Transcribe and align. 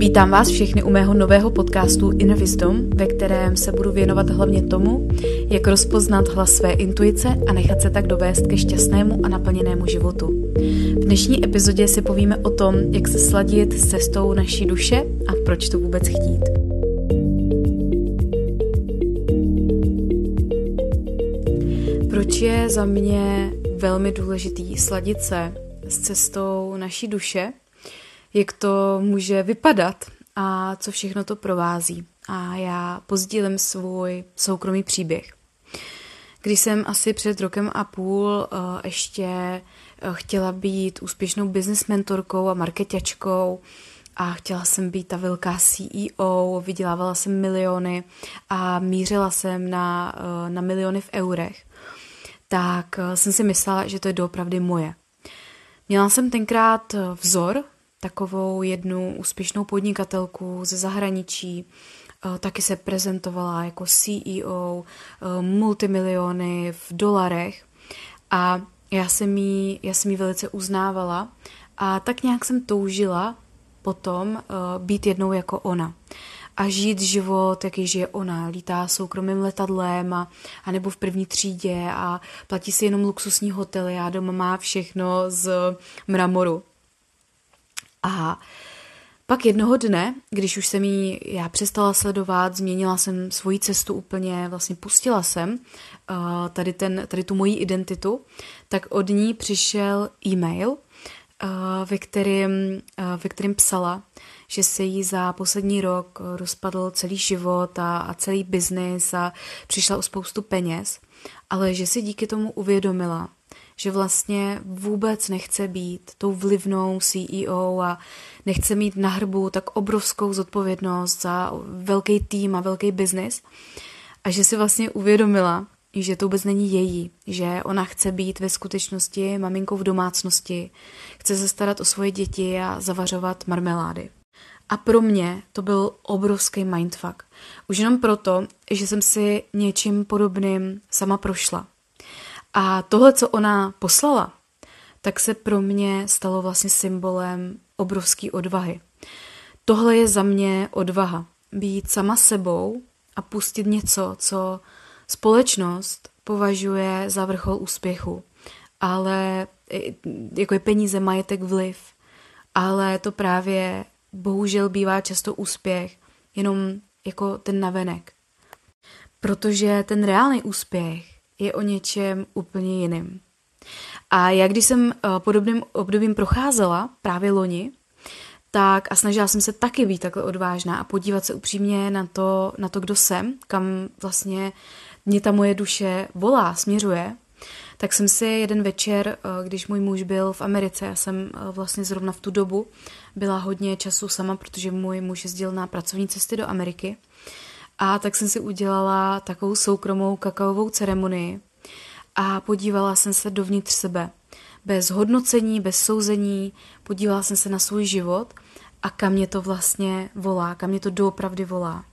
Vítám 0.00 0.30
vás 0.30 0.48
všechny 0.48 0.82
u 0.82 0.90
mého 0.90 1.14
nového 1.14 1.50
podcastu 1.50 2.10
Inner 2.10 2.38
Wisdom, 2.38 2.90
ve 2.90 3.06
kterém 3.06 3.56
se 3.56 3.72
budu 3.72 3.92
věnovat 3.92 4.30
hlavně 4.30 4.62
tomu, 4.62 5.08
jak 5.50 5.66
rozpoznat 5.66 6.28
hlas 6.28 6.52
své 6.52 6.72
intuice 6.72 7.28
a 7.48 7.52
nechat 7.52 7.80
se 7.80 7.90
tak 7.90 8.06
dovést 8.06 8.46
ke 8.46 8.56
šťastnému 8.56 9.20
a 9.24 9.28
naplněnému 9.28 9.86
životu. 9.86 10.26
V 10.94 11.04
dnešní 11.04 11.44
epizodě 11.44 11.88
si 11.88 12.02
povíme 12.02 12.36
o 12.36 12.50
tom, 12.50 12.74
jak 12.74 13.08
se 13.08 13.18
sladit 13.18 13.72
s 13.72 13.90
cestou 13.90 14.32
naší 14.32 14.66
duše 14.66 15.04
a 15.28 15.32
proč 15.44 15.68
to 15.68 15.78
vůbec 15.78 16.08
chtít. 16.08 16.44
Proč 22.10 22.40
je 22.40 22.68
za 22.68 22.84
mě 22.84 23.52
velmi 23.76 24.12
důležitý 24.12 24.76
sladit 24.76 25.20
se 25.20 25.52
s 25.88 25.98
cestou 25.98 26.74
naší 26.76 27.08
duše 27.08 27.52
jak 28.34 28.52
to 28.52 29.00
může 29.00 29.42
vypadat 29.42 30.04
a 30.36 30.76
co 30.76 30.90
všechno 30.90 31.24
to 31.24 31.36
provází. 31.36 32.06
A 32.28 32.56
já 32.56 33.00
pozdílím 33.06 33.58
svůj 33.58 34.24
soukromý 34.36 34.82
příběh. 34.82 35.32
Když 36.42 36.60
jsem 36.60 36.84
asi 36.86 37.12
před 37.12 37.40
rokem 37.40 37.70
a 37.74 37.84
půl 37.84 38.48
uh, 38.52 38.58
ještě 38.84 39.62
uh, 40.02 40.14
chtěla 40.14 40.52
být 40.52 41.02
úspěšnou 41.02 41.48
business 41.48 41.86
mentorkou 41.86 42.48
a 42.48 42.54
marketačkou 42.54 43.60
a 44.16 44.32
chtěla 44.32 44.64
jsem 44.64 44.90
být 44.90 45.08
ta 45.08 45.16
velká 45.16 45.58
CEO, 45.58 46.62
vydělávala 46.66 47.14
jsem 47.14 47.40
miliony 47.40 48.04
a 48.48 48.78
mířila 48.78 49.30
jsem 49.30 49.70
na, 49.70 50.14
uh, 50.16 50.50
na 50.50 50.60
miliony 50.60 51.00
v 51.00 51.10
eurech, 51.12 51.64
tak 52.48 53.00
jsem 53.14 53.32
si 53.32 53.44
myslela, 53.44 53.86
že 53.86 54.00
to 54.00 54.08
je 54.08 54.14
doopravdy 54.14 54.60
moje. 54.60 54.94
Měla 55.88 56.08
jsem 56.08 56.30
tenkrát 56.30 56.94
vzor 57.20 57.64
takovou 58.00 58.62
jednu 58.62 59.16
úspěšnou 59.16 59.64
podnikatelku 59.64 60.60
ze 60.64 60.76
zahraničí, 60.76 61.64
eh, 61.64 62.38
taky 62.38 62.62
se 62.62 62.76
prezentovala 62.76 63.64
jako 63.64 63.86
CEO, 63.86 64.84
eh, 64.84 65.42
multimiliony 65.42 66.72
v 66.72 66.92
dolarech 66.92 67.64
a 68.30 68.60
já 68.90 69.08
jsem 69.08 69.36
jí, 69.36 69.80
já 69.82 69.94
jsem 69.94 70.10
jí 70.10 70.16
velice 70.16 70.48
uznávala 70.48 71.28
a 71.78 72.00
tak 72.00 72.22
nějak 72.22 72.44
jsem 72.44 72.64
toužila 72.64 73.36
potom 73.82 74.36
eh, 74.36 74.54
být 74.78 75.06
jednou 75.06 75.32
jako 75.32 75.58
ona 75.58 75.94
a 76.56 76.68
žít 76.68 77.00
život, 77.00 77.64
jaký 77.64 77.86
žije 77.86 78.08
ona. 78.08 78.46
Lítá 78.46 78.88
soukromým 78.88 79.40
letadlem 79.42 80.12
a, 80.12 80.30
a 80.64 80.72
nebo 80.72 80.90
v 80.90 80.96
první 80.96 81.26
třídě 81.26 81.90
a 81.94 82.20
platí 82.46 82.72
si 82.72 82.84
jenom 82.84 83.04
luxusní 83.04 83.50
hotely 83.50 83.98
a 83.98 84.10
doma 84.10 84.32
má 84.32 84.56
všechno 84.56 85.24
z 85.28 85.50
mramoru. 86.08 86.62
A 88.02 88.40
pak 89.30 89.46
jednoho 89.46 89.76
dne, 89.76 90.14
když 90.30 90.56
už 90.56 90.66
jsem 90.66 90.84
ji 90.84 91.20
já 91.24 91.48
přestala 91.48 91.92
sledovat, 91.92 92.56
změnila 92.56 92.96
jsem 92.96 93.30
svoji 93.30 93.58
cestu 93.58 93.94
úplně, 93.94 94.48
vlastně 94.48 94.76
pustila 94.76 95.22
jsem 95.22 95.50
uh, 95.50 96.48
tady, 96.52 96.72
ten, 96.72 97.04
tady 97.08 97.24
tu 97.24 97.34
moji 97.34 97.54
identitu, 97.54 98.20
tak 98.68 98.86
od 98.88 99.08
ní 99.08 99.34
přišel 99.34 100.10
e-mail, 100.26 100.70
uh, 100.70 100.78
ve, 101.84 101.98
kterým, 101.98 102.50
uh, 102.98 103.04
ve 103.22 103.28
kterým 103.28 103.54
psala, 103.54 104.02
že 104.48 104.62
se 104.62 104.82
jí 104.82 105.04
za 105.04 105.32
poslední 105.32 105.80
rok 105.80 106.18
rozpadl 106.36 106.90
celý 106.90 107.16
život 107.16 107.78
a, 107.78 107.98
a 107.98 108.14
celý 108.14 108.44
biznis 108.44 109.14
a 109.14 109.32
přišla 109.66 109.96
o 109.96 110.02
spoustu 110.02 110.42
peněz, 110.42 111.00
ale 111.50 111.74
že 111.74 111.86
si 111.86 112.02
díky 112.02 112.26
tomu 112.26 112.52
uvědomila, 112.52 113.28
že 113.80 113.90
vlastně 113.90 114.60
vůbec 114.64 115.28
nechce 115.28 115.68
být 115.68 116.10
tou 116.18 116.32
vlivnou 116.32 116.98
CEO 117.00 117.80
a 117.80 117.98
nechce 118.46 118.74
mít 118.74 118.96
na 118.96 119.08
hrbu 119.08 119.50
tak 119.50 119.76
obrovskou 119.76 120.32
zodpovědnost 120.32 121.22
za 121.22 121.52
velký 121.66 122.20
tým 122.20 122.56
a 122.56 122.60
velký 122.60 122.92
biznis 122.92 123.42
a 124.24 124.30
že 124.30 124.44
si 124.44 124.56
vlastně 124.56 124.90
uvědomila, 124.90 125.66
že 125.94 126.16
to 126.16 126.24
vůbec 126.24 126.44
není 126.44 126.72
její, 126.72 127.10
že 127.26 127.60
ona 127.64 127.84
chce 127.84 128.12
být 128.12 128.40
ve 128.40 128.48
skutečnosti 128.48 129.38
maminkou 129.38 129.76
v 129.76 129.82
domácnosti, 129.82 130.70
chce 131.18 131.36
se 131.36 131.48
starat 131.48 131.80
o 131.80 131.84
svoje 131.84 132.10
děti 132.10 132.60
a 132.60 132.80
zavařovat 132.80 133.44
marmelády. 133.46 134.10
A 134.68 134.76
pro 134.76 135.00
mě 135.00 135.42
to 135.52 135.62
byl 135.62 135.92
obrovský 136.02 136.64
mindfuck. 136.64 137.22
Už 137.68 137.78
jenom 137.78 137.98
proto, 137.98 138.46
že 138.70 138.86
jsem 138.86 139.02
si 139.02 139.42
něčím 139.54 140.04
podobným 140.04 140.80
sama 140.90 141.16
prošla. 141.18 141.66
A 142.54 142.82
tohle, 142.82 143.12
co 143.12 143.28
ona 143.28 143.74
poslala, 143.78 144.32
tak 145.00 145.20
se 145.20 145.34
pro 145.34 145.60
mě 145.60 146.08
stalo 146.08 146.42
vlastně 146.42 146.70
symbolem 146.70 147.60
obrovské 147.76 148.30
odvahy. 148.30 148.80
Tohle 149.64 149.96
je 149.96 150.08
za 150.08 150.22
mě 150.22 150.68
odvaha. 150.70 151.26
Být 151.52 151.90
sama 151.90 152.16
sebou 152.16 152.82
a 153.16 153.22
pustit 153.22 153.66
něco, 153.66 154.16
co 154.18 154.60
společnost 155.08 156.08
považuje 156.24 157.10
za 157.10 157.24
vrchol 157.24 157.58
úspěchu. 157.60 158.24
Ale 158.80 159.46
jako 160.36 160.54
je 160.54 160.60
peníze, 160.60 161.00
majetek, 161.00 161.42
vliv. 161.42 161.78
Ale 162.54 162.98
to 162.98 163.12
právě 163.12 163.84
bohužel 164.12 164.68
bývá 164.68 165.00
často 165.00 165.34
úspěch, 165.34 165.96
jenom 166.36 166.56
jako 167.06 167.38
ten 167.38 167.60
navenek. 167.60 168.12
Protože 169.20 169.84
ten 169.88 170.04
reálný 170.04 170.42
úspěch 170.42 171.09
je 171.40 171.52
o 171.52 171.60
něčem 171.60 172.26
úplně 172.34 172.80
jiným. 172.80 173.20
A 174.10 174.30
já 174.30 174.48
když 174.48 174.64
jsem 174.64 174.86
uh, 174.86 175.18
podobným 175.18 175.62
obdobím 175.72 176.14
procházela 176.14 176.90
právě 177.02 177.32
loni, 177.32 177.70
tak 178.50 178.88
a 178.90 178.96
snažila 178.96 179.28
jsem 179.28 179.40
se 179.40 179.52
taky 179.52 179.86
být 179.86 179.98
takhle 179.98 180.22
odvážná 180.22 180.78
a 180.78 180.84
podívat 180.84 181.24
se 181.24 181.34
upřímně 181.34 181.90
na 181.90 182.06
to, 182.06 182.52
na 182.58 182.68
to, 182.68 182.80
kdo 182.80 182.96
jsem, 182.96 183.34
kam 183.46 183.64
vlastně 184.02 184.52
mě 185.06 185.20
ta 185.20 185.32
moje 185.32 185.54
duše 185.54 186.08
volá, 186.14 186.54
směřuje, 186.54 187.16
tak 187.76 187.92
jsem 187.92 188.08
si 188.08 188.26
jeden 188.26 188.62
večer, 188.62 189.08
eh, 189.08 189.44
když 189.44 189.68
můj 189.68 189.80
muž 189.80 190.02
byl 190.02 190.32
v 190.32 190.42
Americe, 190.42 190.86
já 190.86 190.94
jsem 190.94 191.30
eh, 191.34 191.38
vlastně 191.50 191.84
zrovna 191.84 192.12
v 192.12 192.20
tu 192.20 192.30
dobu 192.30 192.66
byla 193.16 193.38
hodně 193.38 193.76
času 193.76 194.08
sama, 194.08 194.36
protože 194.36 194.70
můj 194.70 195.00
muž 195.00 195.24
jezdil 195.24 195.52
na 195.52 195.66
pracovní 195.66 196.08
cesty 196.08 196.36
do 196.36 196.48
Ameriky, 196.48 196.96
a 197.82 197.98
tak 197.98 198.16
jsem 198.16 198.28
si 198.28 198.40
udělala 198.40 199.20
takovou 199.20 199.54
soukromou 199.54 200.16
kakaovou 200.16 200.70
ceremonii 200.70 201.40
a 202.14 202.40
podívala 202.40 202.96
jsem 202.96 203.14
se 203.14 203.30
dovnitř 203.30 203.72
sebe. 203.72 204.10
Bez 204.64 204.90
hodnocení, 204.90 205.60
bez 205.60 205.84
souzení, 205.84 206.52
podívala 206.82 207.22
jsem 207.22 207.36
se 207.36 207.48
na 207.48 207.58
svůj 207.58 207.84
život 207.84 208.34
a 208.82 208.90
kam 208.90 209.12
mě 209.12 209.26
to 209.26 209.42
vlastně 209.42 210.10
volá, 210.14 210.54
kam 210.54 210.70
mě 210.70 210.80
to 210.80 210.90
doopravdy 210.90 211.44
volá. 211.44 211.84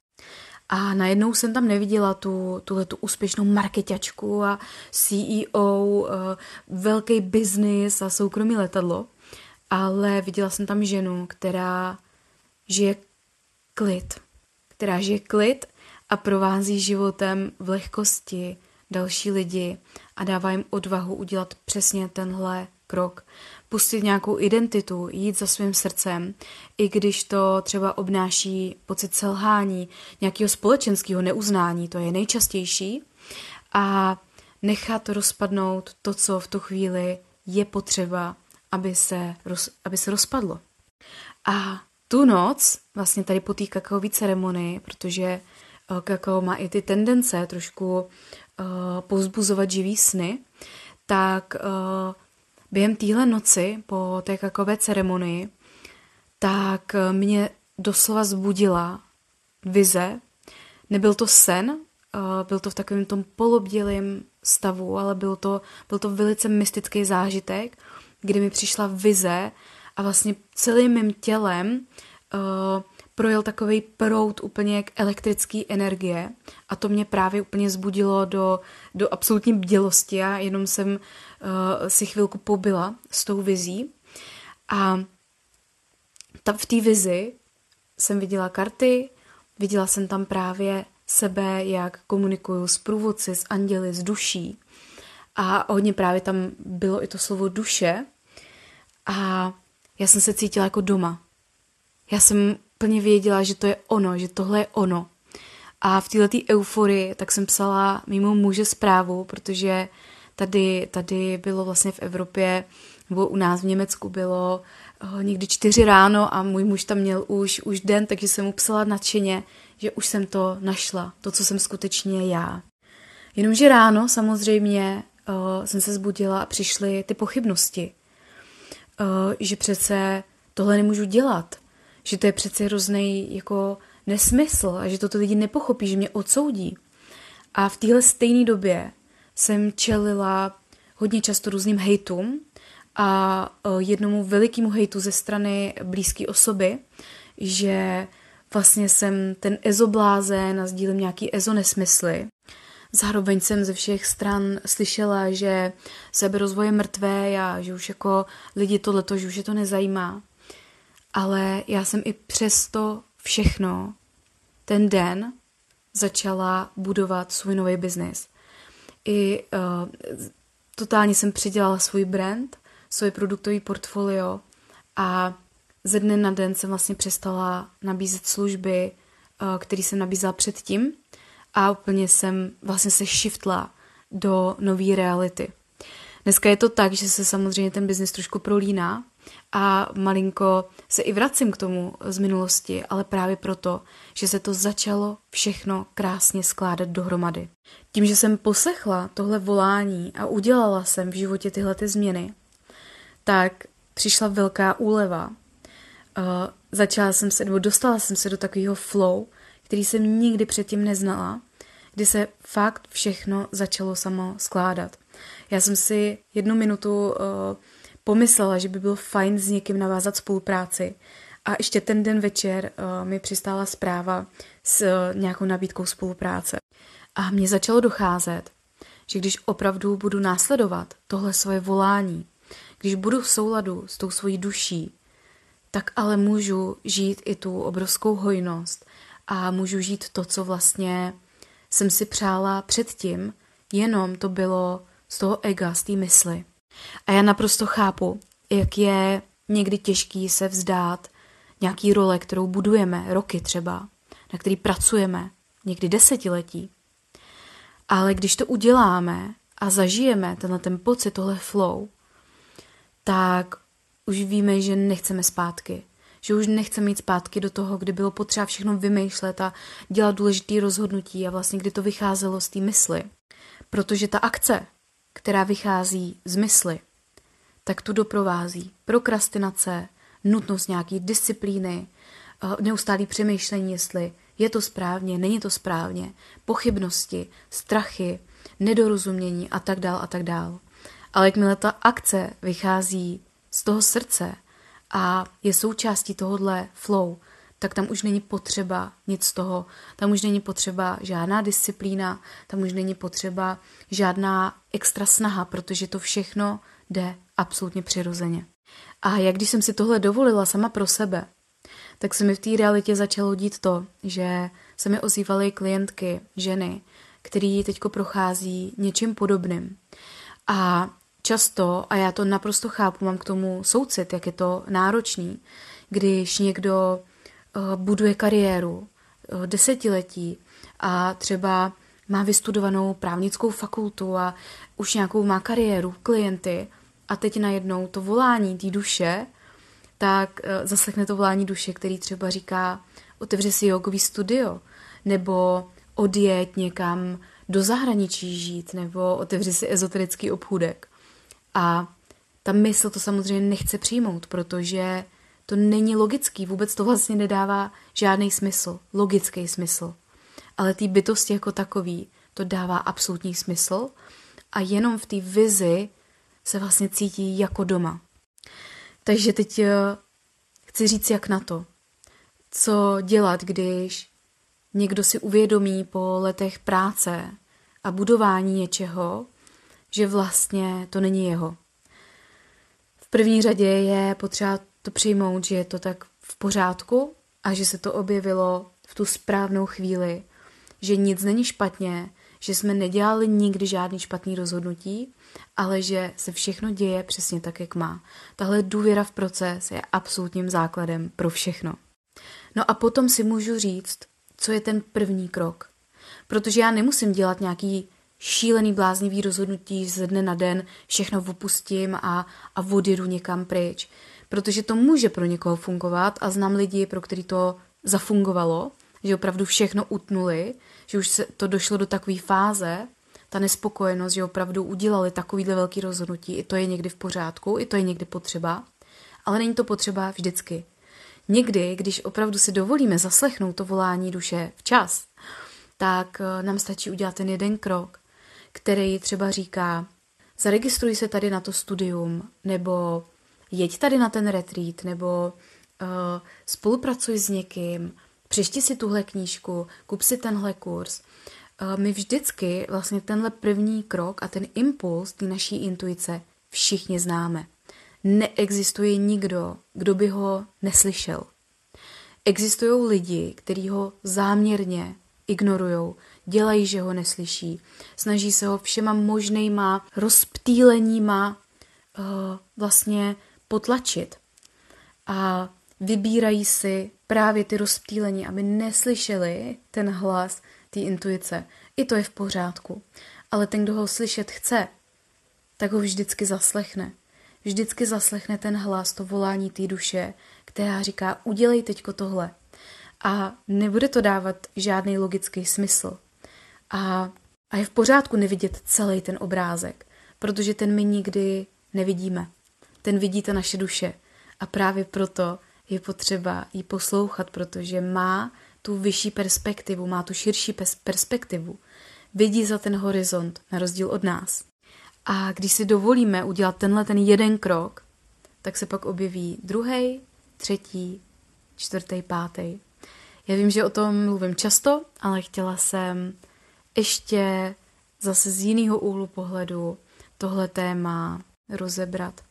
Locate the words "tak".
51.05-51.55, 56.39-56.95, 107.15-107.31, 186.69-186.93, 203.23-203.63, 235.71-235.91, 263.03-263.55, 277.63-277.81, 289.59-289.79, 290.07-290.23, 297.59-297.73, 311.99-312.13, 339.97-340.39, 385.79-386.05, 397.41-397.59, 435.77-436.21, 485.57-485.71, 518.41-518.57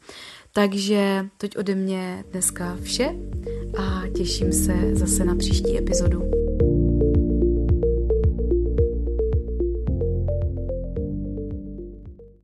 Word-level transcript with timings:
Takže 0.57 1.27
teď 1.39 1.59
ode 1.59 1.75
mě 1.75 2.25
dneska 2.31 2.79
vše 2.83 3.15
a 3.79 4.03
těším 4.17 4.53
se 4.53 4.73
zase 4.93 5.25
na 5.25 5.35
příští 5.35 5.79
epizodu. 5.79 6.46